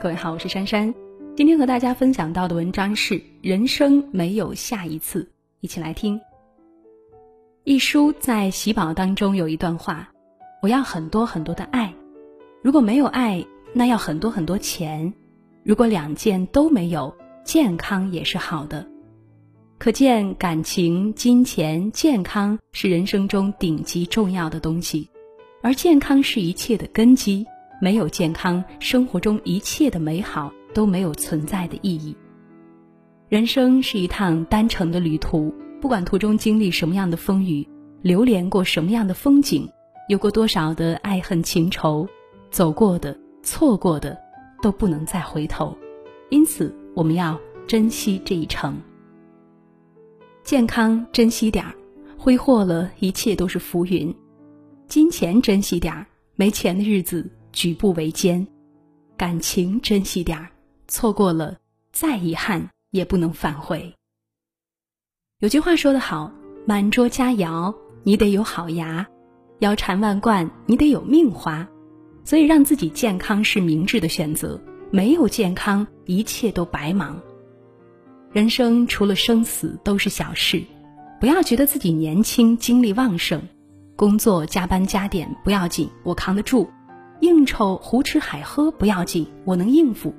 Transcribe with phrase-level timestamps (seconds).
[0.00, 0.94] 各位好，我是珊珊。
[1.36, 5.22] 今天和大家分享到的文章是《人生没有下一次》，
[5.60, 6.18] 一起来听。
[7.64, 10.08] 一书在喜宝当中有一段话：
[10.62, 11.92] 我要很多很多的爱，
[12.62, 13.44] 如果没有爱，
[13.74, 15.12] 那要很多很多钱；
[15.64, 18.88] 如果两件都没有，健康也是好的。
[19.76, 25.06] 可见，感情、金钱、健康是人生中顶级重要的东西，
[25.60, 27.44] 而健康是一切的根基。
[27.82, 32.14] 没有健康，生活中一切的美好都没有存在的意义。
[33.30, 37.66] 人生是一趟单程的旅途，不管途中经历什么样的风雨，
[38.02, 39.66] 流连过什么样的风景，
[40.10, 42.06] 有过多少的爱恨情仇，
[42.50, 44.18] 走过的、错过的，
[44.60, 45.74] 都不能再回头。
[46.28, 48.76] 因此，我们要珍惜这一程。
[50.44, 51.74] 健康珍惜点儿，
[52.18, 54.12] 挥霍了一切都是浮云；
[54.86, 57.30] 金钱珍惜点儿，没钱的日子。
[57.52, 58.46] 举步维艰，
[59.16, 60.50] 感情珍惜点儿，
[60.88, 61.56] 错过了
[61.92, 63.92] 再遗憾也不能反悔。
[65.40, 66.30] 有句话说得好：
[66.66, 69.04] 满桌佳肴，你得有好牙；
[69.60, 71.66] 腰缠万贯，你得有命花。
[72.24, 74.60] 所以，让自己健康是明智的选择。
[74.92, 77.20] 没有健康，一切都白忙。
[78.32, 80.62] 人生除了生死都是小事，
[81.20, 83.40] 不要觉得自己年轻、精力旺盛，
[83.96, 86.68] 工作加班加点不要紧，我扛得住。
[87.30, 90.12] 应酬胡吃海喝不要紧，我能应付；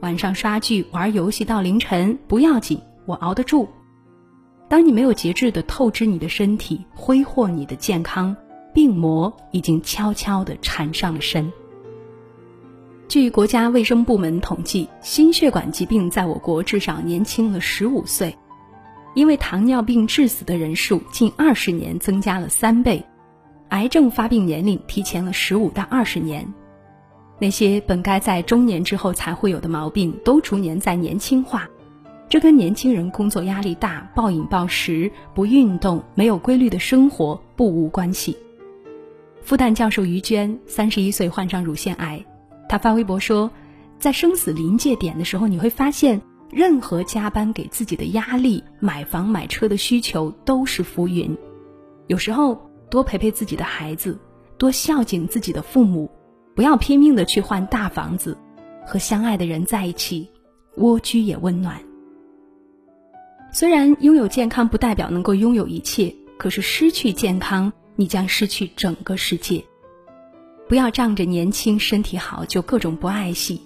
[0.00, 3.68] 晚上刷剧玩游戏到凌晨不要紧，我熬得住。
[4.68, 8.36] 当你没有节制的透支你的身体，挥霍你的健康，
[8.74, 11.50] 病魔已经悄悄地缠上了身。
[13.06, 18.36] 据国家卫生部门统计，心血管疾病在我国至少年轻了十五岁，
[19.14, 23.02] 因为糖尿病致死的人数近二十年增加了三倍。
[23.68, 26.54] 癌症发病年龄提前了十五到二十年，
[27.38, 31.68] 那些本该在中年之后才会有的毛病，都逐年在年轻化。
[32.30, 38.36] 这跟年轻人工作压力大、暴饮暴食、不运动、没有规律的生活不无关系。
[39.42, 42.24] 复旦教授于娟三十一岁患上乳腺癌，
[42.68, 43.50] 她发微博说，
[43.98, 51.36] 在生死临界点的时候，你会发现，任何加班给自己的压力、买房买车的需求都是浮云。
[52.06, 52.67] 有时候。
[52.90, 54.18] 多陪陪自己的孩子，
[54.56, 56.10] 多孝敬自己的父母，
[56.54, 58.36] 不要拼命的去换大房子，
[58.86, 60.28] 和相爱的人在一起，
[60.76, 61.78] 蜗居也温暖。
[63.52, 69.62] 虽然拥有健康不代表能够拥有一切，可是失去健康，你将失去整个世界。
[70.68, 73.60] 不要仗着年轻身体好就各种不爱惜，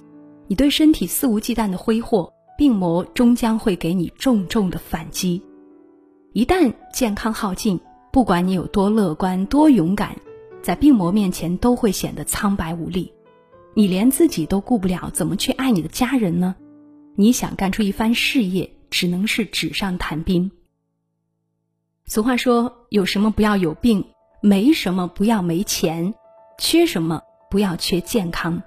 [0.46, 5.42] 你对身体肆无忌惮的挥霍，病魔终将会给你重重的反击。
[6.32, 7.78] 一旦健康耗尽。
[8.12, 10.14] 不管你有多乐观、多勇敢，
[10.62, 13.10] 在病魔面前都会显得苍白无力。
[13.72, 16.54] 你连自己都顾不了，怎么去爱你的家人呢？
[17.16, 20.50] 你想干出一番事业，只能是纸上谈兵。
[22.04, 24.04] 俗话说：“有什么不要有病，
[24.42, 26.12] 没什么不要没钱，
[26.58, 28.62] 缺什么不要缺健康。”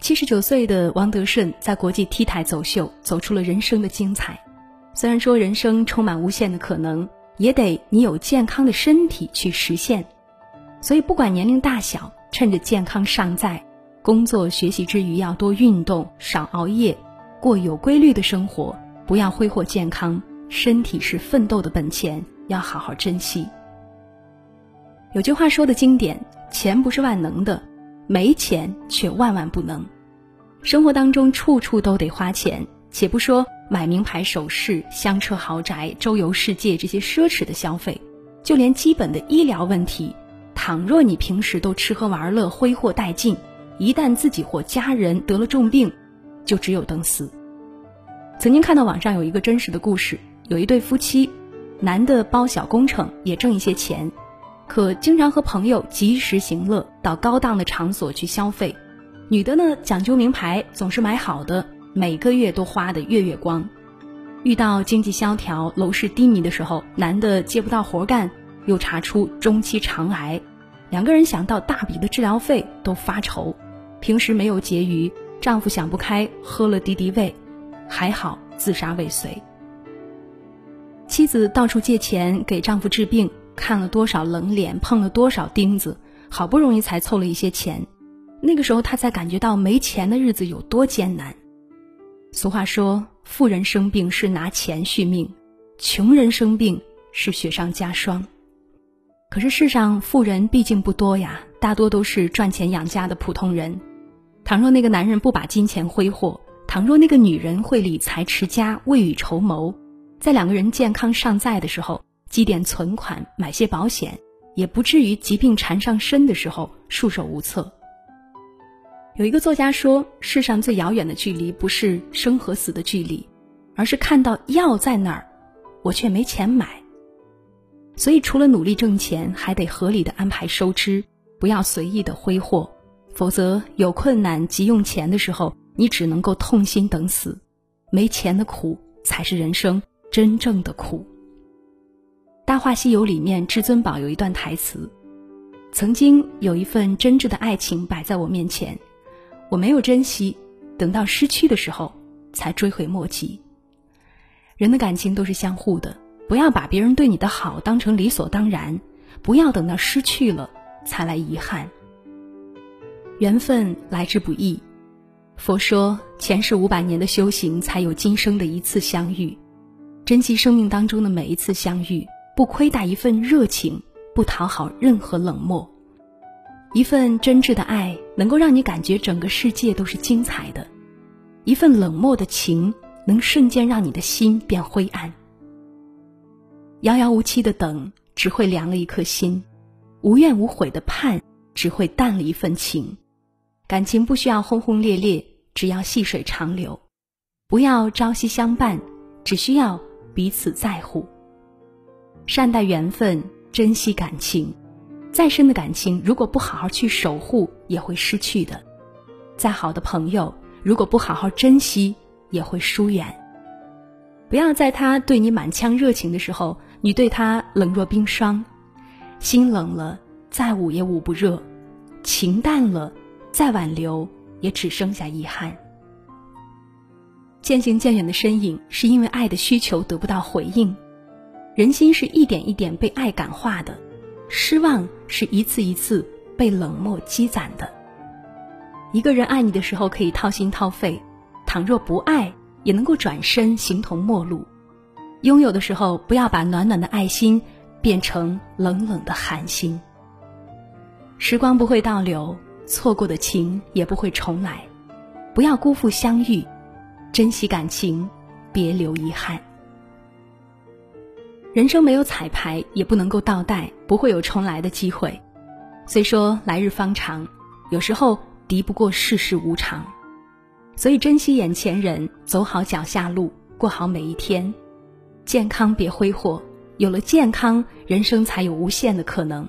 [0.00, 4.40] 七十九岁的王德顺在国际 T 台走秀，走出了人生的精彩。
[4.94, 7.06] 虽然说人生充满无限的可能。
[7.36, 10.04] 也得你有健康的身体去实现，
[10.80, 13.62] 所以不管年龄大小，趁着健康尚在，
[14.02, 16.96] 工作学习之余要多运动，少熬夜，
[17.40, 18.74] 过有规律的生活，
[19.06, 20.20] 不要挥霍健康。
[20.48, 23.48] 身体是奋斗的本钱，要好好珍惜。
[25.12, 26.18] 有句话说的经典：
[26.52, 27.60] 钱不是万能的，
[28.06, 29.84] 没钱却万万不能。
[30.62, 33.44] 生活当中处处都得花钱，且不说。
[33.68, 38.00] 买名牌首饰、香车豪宅、周游世界这些奢侈的消费，
[38.42, 40.14] 就连基本的医疗问题，
[40.54, 43.36] 倘若你平时都吃喝玩乐、挥霍殆尽，
[43.78, 45.92] 一旦自己或家人得了重病，
[46.44, 47.28] 就只有等死。
[48.38, 51.28] 曾经看到网上有一个真实的故事，有一对夫妻，
[51.80, 54.12] 男的包小工程也挣一些钱，
[54.68, 58.72] 可经常和朋友及时行乐，到高档的场所去消费；
[59.28, 61.66] 女的呢讲究名牌，总是买好的。
[61.98, 63.66] 每个月都花的月月光，
[64.42, 68.30] 遇到经济萧条、楼市低迷的时候，男的接不到活干，
[68.66, 70.38] 又查出中期肠癌，
[70.90, 73.56] 两个人想到大笔的治疗费都发愁，
[73.98, 75.10] 平时没有结余，
[75.40, 77.34] 丈夫想不开喝了敌敌畏，
[77.88, 79.42] 还好自杀未遂。
[81.08, 85.98] 妻子到处借钱给丈夫治病，看了多少冷脸，碰了多少钉子，
[86.28, 87.86] 好不容易才凑了一些钱，
[88.42, 91.34] 那个时候她才感觉到没钱的日子有多艰难。
[92.36, 95.26] 俗话说：“富人生病是拿钱续命，
[95.78, 96.78] 穷人生病
[97.10, 98.22] 是雪上加霜。”
[99.32, 103.80] 可是世上富人毕竟不多呀，大多都是赚钱养家的普通人。
[104.44, 106.38] 倘若那个男人不把金钱挥霍，
[106.68, 109.74] 倘若那个女人会理财持家、未雨绸缪，
[110.20, 114.18] 在两个人健康尚在的时候，积点存款，买些保险，
[114.54, 117.72] 也不至于疾病缠上身的时候束手无策。
[119.18, 123.26] 有一个作家说，世上最遥远的距离，不是生和死的距离，
[123.74, 125.26] 而是看到药在那儿，
[125.82, 126.68] 我却没钱买。
[127.96, 131.02] 所以，除了努力挣钱，还得合理的安排收支，
[131.40, 132.70] 不要随意的挥霍。
[133.14, 137.38] 否则，有困难急用钱的时候，你只能够痛心等死。
[137.90, 140.98] 没钱的苦才是人生真正的苦。
[142.44, 144.90] 《大话西游》里面，至尊宝有一段台词
[145.72, 148.78] ：“曾经有一份真挚的爱情摆在我面前，
[149.48, 150.36] 我没有珍惜，
[150.78, 151.92] 等到失去的时候
[152.32, 153.40] 才追悔莫及。”
[154.56, 155.96] 人的感情都是相互的，
[156.28, 158.80] 不要把别人对你的好当成理所当然，
[159.22, 160.48] 不要等到失去了
[160.84, 161.68] 才来遗憾。
[163.18, 164.60] 缘分来之不易，
[165.36, 169.36] 佛说前世五百年的修行才有今生的一次相遇。
[170.04, 172.06] 珍惜生命当中的每一次相遇，
[172.36, 173.82] 不亏待一份热情，
[174.14, 175.70] 不讨好任何冷漠。
[176.76, 180.66] 一份真挚的爱能够让你感觉整个世界都是精彩的，
[181.44, 182.74] 一份冷漠的情
[183.06, 185.10] 能瞬间让你的心变灰暗。
[186.82, 189.42] 遥遥无期的等只会凉了一颗心，
[190.02, 191.18] 无怨无悔的盼
[191.54, 192.94] 只会淡了一份情。
[193.66, 195.24] 感情不需要轰轰烈烈，
[195.54, 196.78] 只要细水长流；
[197.48, 198.78] 不要朝夕相伴，
[199.24, 199.80] 只需要
[200.12, 201.06] 彼此在乎。
[202.26, 204.52] 善待缘分，珍惜感情。
[205.16, 208.54] 再深的感情，如果不好好去守护，也会失去的；
[209.34, 211.94] 再好的朋友，如果不好好珍惜，
[212.28, 213.06] 也会疏远。
[214.28, 218.44] 不要在他对你满腔热情的时候，你对他冷若冰霜。
[219.18, 219.98] 心冷了，
[220.28, 221.38] 再捂也捂不热；
[222.02, 222.92] 情淡了。
[223.32, 224.06] 再挽留，
[224.42, 225.56] 也只剩下遗憾。
[227.40, 230.76] 渐行渐远的身影，是因为爱的需求得不到回应。
[231.54, 233.78] 人心是一点一点被爱感化的，
[234.28, 236.06] 失望是一次一次
[236.36, 237.68] 被冷漠积攒的。
[238.92, 241.00] 一个人爱你的时候可以掏心掏肺，
[241.46, 242.32] 倘若不爱，
[242.64, 244.44] 也能够转身形同陌路。
[245.22, 247.40] 拥有的时候，不要把暖暖的爱心
[247.80, 249.80] 变成冷冷的寒心。
[251.18, 252.36] 时光不会倒流。
[252.68, 254.60] 错过的情也不会重来，
[255.32, 256.44] 不要辜负相遇，
[257.12, 258.10] 珍惜感情，
[258.52, 259.38] 别留遗憾。
[261.56, 265.18] 人生没有彩排，也不能够倒带，不会有重来的机会。
[265.86, 267.26] 虽说来日方长，
[267.70, 269.82] 有时候敌不过世事无常，
[270.76, 274.52] 所以珍惜眼前人，走好脚下路，过好每一天。
[275.24, 276.42] 健康别挥霍，
[276.76, 279.48] 有了健康，人生才有无限的可能。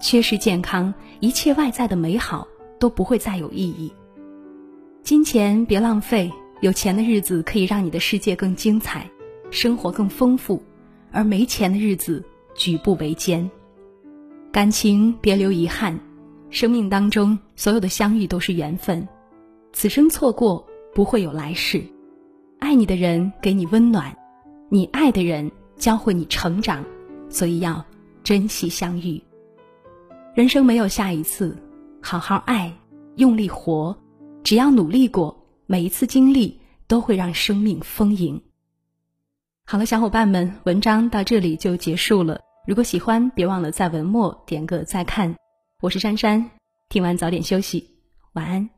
[0.00, 2.48] 缺失健康，一切外在的美好
[2.80, 3.92] 都不会再有意义。
[5.04, 6.32] 金钱别浪费，
[6.62, 9.08] 有钱的日子可以让你的世界更精彩，
[9.52, 10.60] 生活更丰富；
[11.10, 12.24] 而没钱的日子
[12.54, 13.48] 举步维艰。
[14.52, 15.98] 感情别留遗憾，
[16.50, 19.06] 生命当中所有的相遇都是缘分，
[19.72, 21.82] 此生错过不会有来世。
[22.58, 24.16] 爱你的人给你温暖，
[24.68, 26.84] 你爱的人教会你成长，
[27.28, 27.84] 所以要
[28.24, 29.22] 珍惜相遇。
[30.34, 31.56] 人生没有下一次，
[32.00, 32.72] 好好爱，
[33.16, 33.96] 用力活，
[34.42, 38.40] 只要努力过，每一次经历都会让生命丰盈。
[39.70, 42.40] 好了，小伙伴们，文章到这里就结束了。
[42.66, 45.36] 如果喜欢，别忘了在文末点个再看。
[45.82, 46.42] 我是珊珊，
[46.88, 47.86] 听完早点休息，
[48.32, 48.77] 晚安。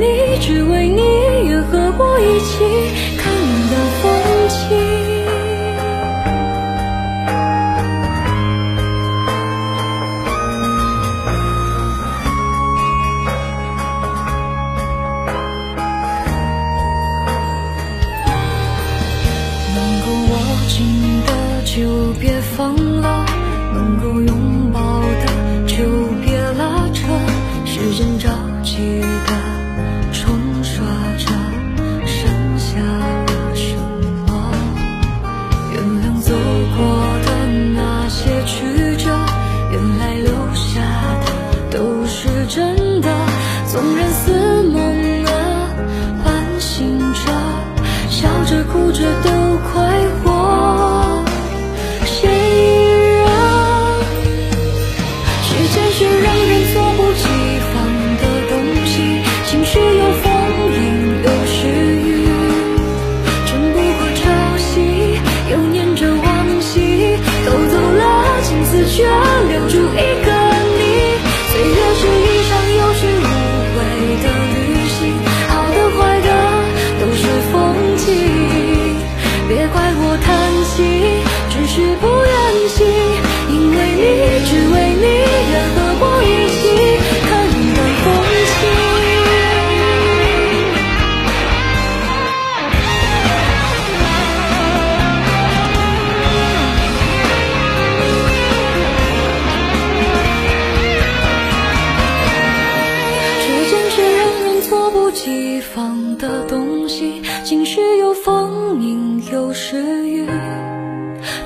[0.00, 1.02] 你只为你
[1.48, 2.64] 也和我一起
[3.16, 4.58] 看云淡风轻。
[19.74, 20.32] 能够握
[20.68, 20.76] 紧
[21.26, 21.30] 的
[21.64, 22.87] 就别放。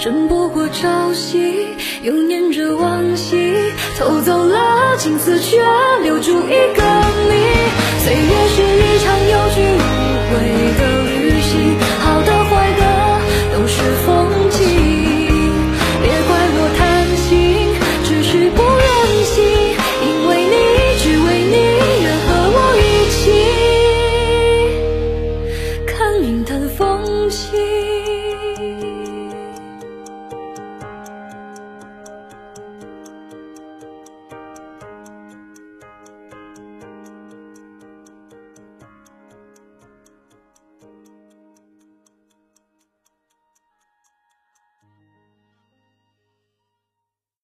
[0.02, 3.54] 争不过朝夕，又念着往昔，
[3.96, 5.62] 偷走了青丝，却
[6.02, 6.82] 留住一个
[7.28, 7.32] 你。
[8.00, 9.80] 岁月是一场有去无
[10.28, 10.34] 回
[10.76, 11.11] 的旅。